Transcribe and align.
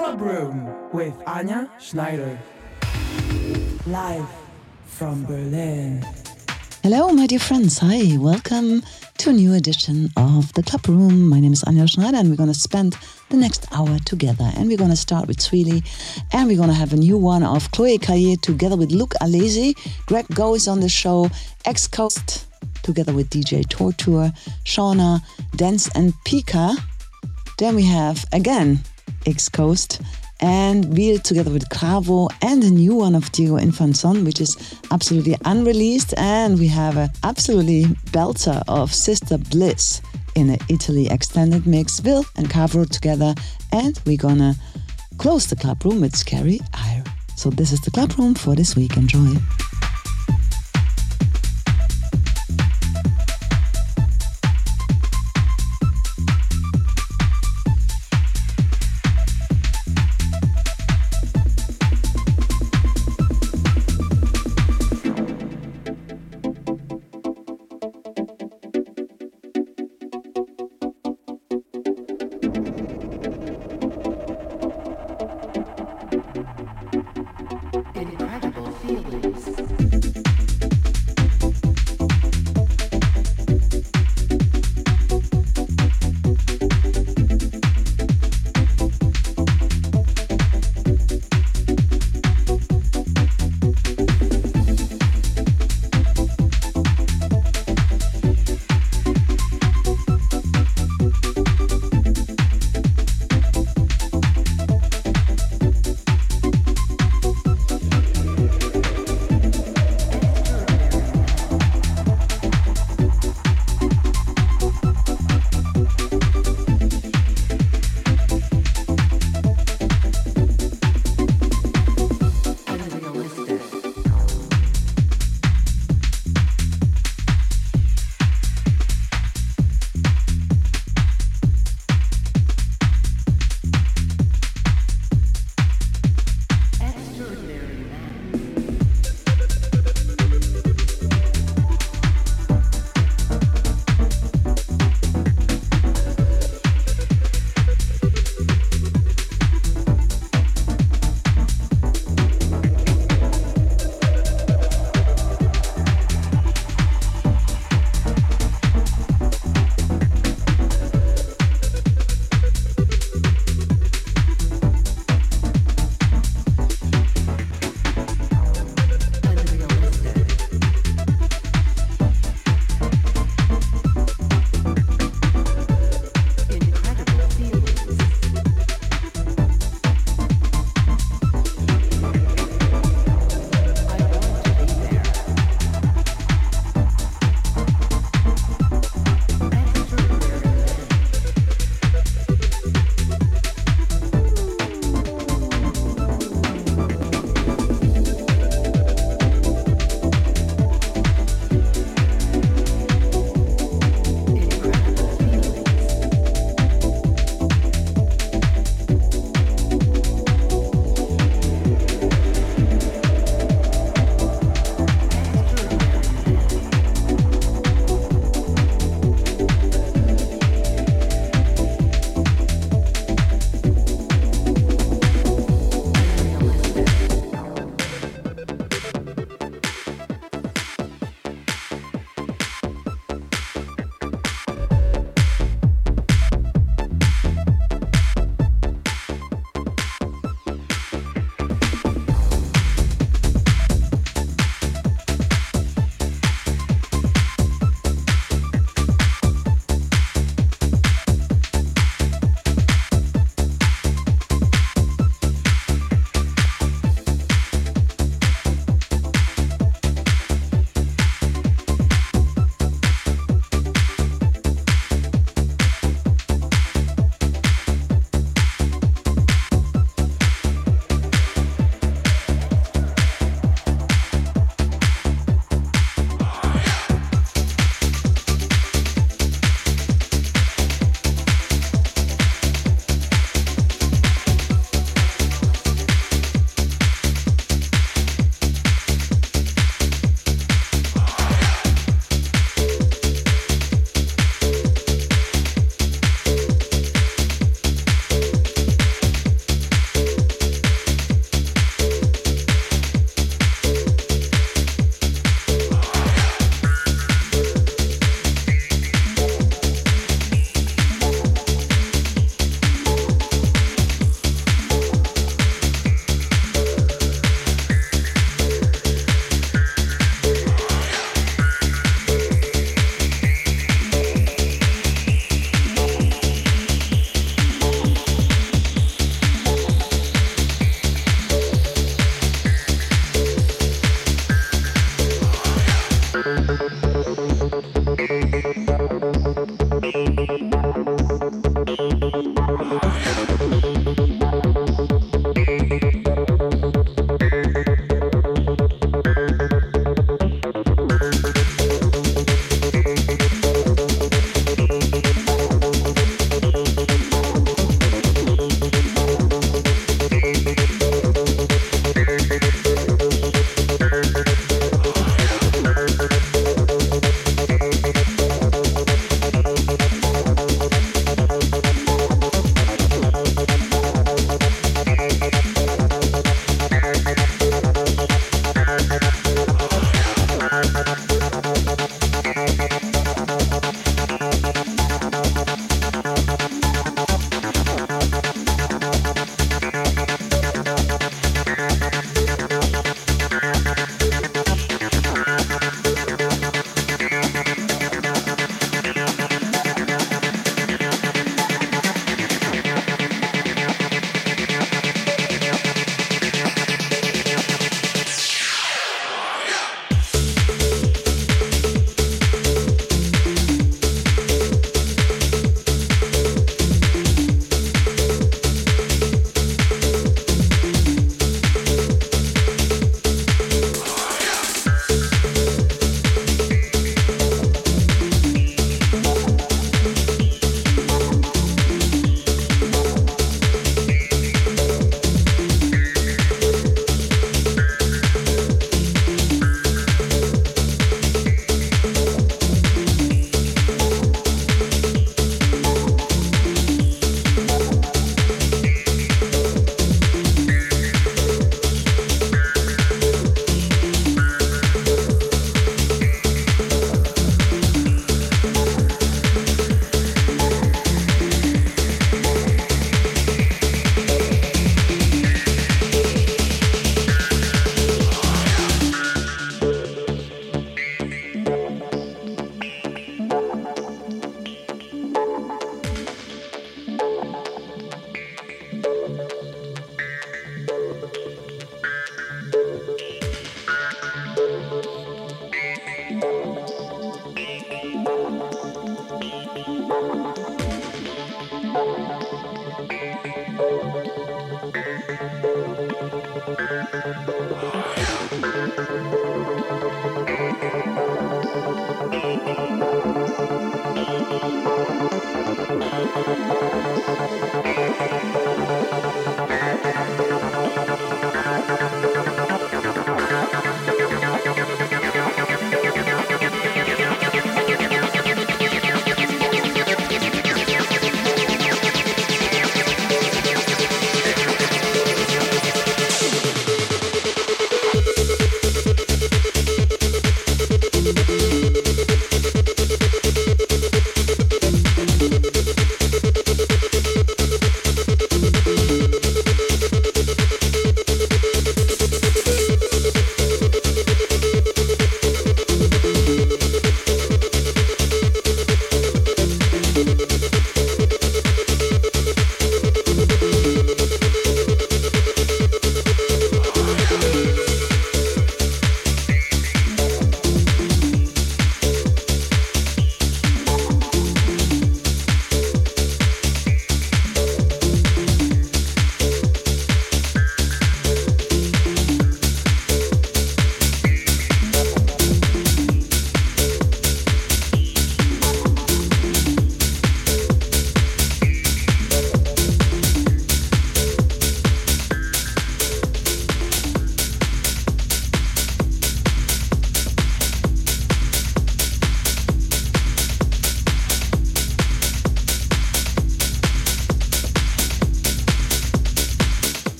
Club 0.00 0.22
Room 0.22 0.92
with 0.94 1.12
Anja 1.26 1.68
Schneider. 1.78 2.38
Live 3.86 4.26
from 4.86 5.26
Berlin. 5.26 6.02
Hello, 6.82 7.10
my 7.10 7.26
dear 7.26 7.38
friends. 7.38 7.76
Hi, 7.80 8.16
welcome 8.16 8.82
to 9.18 9.28
a 9.28 9.32
new 9.34 9.52
edition 9.52 10.08
of 10.16 10.54
the 10.54 10.62
Club 10.62 10.88
Room. 10.88 11.28
My 11.28 11.38
name 11.38 11.52
is 11.52 11.62
Anja 11.64 11.86
Schneider, 11.86 12.16
and 12.16 12.30
we're 12.30 12.36
going 12.36 12.48
to 12.48 12.58
spend 12.58 12.96
the 13.28 13.36
next 13.36 13.66
hour 13.72 13.98
together. 14.06 14.50
And 14.56 14.68
we're 14.68 14.78
going 14.78 14.88
to 14.88 14.96
start 14.96 15.28
with 15.28 15.36
Sweely, 15.36 15.84
and 16.32 16.48
we're 16.48 16.56
going 16.56 16.70
to 16.70 16.74
have 16.74 16.94
a 16.94 16.96
new 16.96 17.18
one 17.18 17.42
of 17.42 17.70
Chloe 17.70 17.98
Caillet 17.98 18.40
together 18.40 18.76
with 18.76 18.92
Luke 18.92 19.12
Alessi. 19.20 19.74
Greg 20.06 20.26
Go 20.32 20.54
is 20.54 20.66
on 20.66 20.80
the 20.80 20.88
show, 20.88 21.28
X 21.66 21.86
Coast 21.86 22.46
together 22.82 23.12
with 23.12 23.28
DJ 23.28 23.68
Torture, 23.68 24.32
Shauna, 24.64 25.20
Dense 25.56 25.90
and 25.94 26.14
Pika. 26.24 26.74
Then 27.58 27.74
we 27.74 27.84
have 27.84 28.24
again 28.32 28.80
X 29.26 29.48
Coast 29.48 30.00
and 30.40 30.84
Vil 30.86 31.18
together 31.18 31.50
with 31.50 31.68
Cravo 31.68 32.28
and 32.42 32.64
a 32.64 32.70
new 32.70 32.94
one 32.94 33.14
of 33.14 33.30
Diego 33.32 33.58
Infanzon, 33.58 34.24
which 34.24 34.40
is 34.40 34.80
absolutely 34.90 35.36
unreleased. 35.44 36.14
And 36.16 36.58
we 36.58 36.66
have 36.68 36.96
an 36.96 37.10
absolutely 37.22 37.84
belter 38.12 38.62
of 38.68 38.92
Sister 38.92 39.38
Bliss 39.38 40.00
in 40.34 40.50
an 40.50 40.58
Italy 40.68 41.08
extended 41.10 41.66
mix, 41.66 42.00
Vil 42.00 42.24
and 42.36 42.48
Cavro 42.48 42.88
together. 42.88 43.34
And 43.72 44.00
we're 44.06 44.16
gonna 44.16 44.54
close 45.18 45.46
the 45.46 45.56
club 45.56 45.84
room 45.84 46.00
with 46.00 46.16
Scary 46.16 46.60
Ire. 46.72 47.04
So 47.36 47.50
this 47.50 47.72
is 47.72 47.80
the 47.80 47.90
club 47.90 48.16
room 48.18 48.34
for 48.34 48.54
this 48.54 48.76
week. 48.76 48.96
Enjoy. 48.96 49.36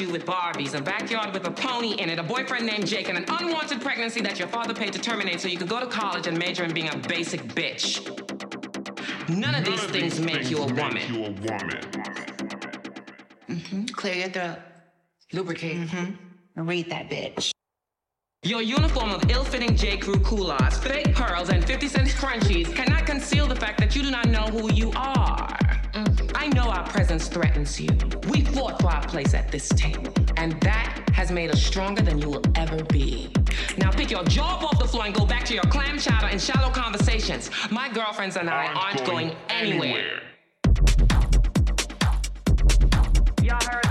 You 0.00 0.10
with 0.10 0.24
Barbies, 0.24 0.74
a 0.74 0.80
backyard 0.80 1.32
with 1.34 1.46
a 1.46 1.50
pony 1.50 1.94
in 1.94 2.08
it, 2.08 2.18
a 2.18 2.22
boyfriend 2.22 2.66
named 2.66 2.86
Jake, 2.86 3.08
and 3.08 3.18
an 3.18 3.24
unwanted 3.28 3.80
pregnancy 3.80 4.20
that 4.20 4.38
your 4.38 4.48
father 4.48 4.74
paid 4.74 4.92
to 4.92 4.98
terminate 4.98 5.40
so 5.40 5.48
you 5.48 5.58
could 5.58 5.68
go 5.68 5.80
to 5.80 5.86
college 5.86 6.26
and 6.26 6.38
major 6.38 6.64
in 6.64 6.72
being 6.72 6.88
a 6.88 6.96
basic 6.96 7.42
bitch. 7.42 8.00
None 9.28 9.54
of 9.54 9.64
these 9.64 9.82
things 9.84 10.20
make 10.20 10.50
you 10.50 10.58
a 10.58 10.66
woman. 10.66 11.02
You 11.12 11.24
a 11.24 11.30
woman. 11.30 11.80
Mm-hmm. 13.48 13.84
Clear 13.86 14.14
your 14.14 14.28
throat. 14.28 14.58
Lubricate. 15.32 15.76
Mm-hmm. 15.76 16.68
Read 16.68 16.90
that 16.90 17.08
bitch. 17.10 17.52
Your 18.42 18.62
uniform 18.62 19.10
of 19.10 19.30
ill-fitting 19.30 19.76
J. 19.76 19.98
Crew 19.98 20.18
culottes, 20.18 20.78
fake 20.78 21.14
pearls, 21.14 21.50
and 21.50 21.64
50 21.64 21.88
cent 21.88 22.08
crunchies 22.08 22.74
cannot 22.74 23.04
conceal 23.06 23.46
the 23.46 23.56
fact 23.56 23.78
that 23.80 23.94
you 23.94 24.02
do 24.02 24.10
not 24.10 24.28
know 24.28 24.46
who 24.46 24.72
you 24.72 24.92
are. 24.96 25.48
Mm. 25.92 26.19
I 26.34 26.48
know 26.48 26.64
our 26.64 26.86
presence 26.88 27.28
threatens 27.28 27.80
you. 27.80 27.88
We 28.28 28.44
fought 28.44 28.80
for 28.80 28.88
our 28.88 29.06
place 29.06 29.34
at 29.34 29.50
this 29.50 29.68
table, 29.70 30.12
and 30.36 30.60
that 30.62 31.08
has 31.12 31.30
made 31.30 31.50
us 31.50 31.62
stronger 31.62 32.02
than 32.02 32.18
you 32.18 32.30
will 32.30 32.42
ever 32.54 32.82
be. 32.84 33.32
Now 33.78 33.90
pick 33.90 34.10
your 34.10 34.24
jaw 34.24 34.64
off 34.64 34.78
the 34.78 34.88
floor 34.88 35.06
and 35.06 35.14
go 35.14 35.26
back 35.26 35.44
to 35.46 35.54
your 35.54 35.64
clam 35.64 35.98
chowder 35.98 36.26
and 36.26 36.40
shallow 36.40 36.70
conversations. 36.70 37.50
My 37.70 37.88
girlfriends 37.92 38.36
and 38.36 38.48
I 38.48 38.72
aren't, 38.72 39.04
going, 39.04 39.36
anywhere. 39.48 40.22
Y'all 43.42 43.58
heard 43.64 43.89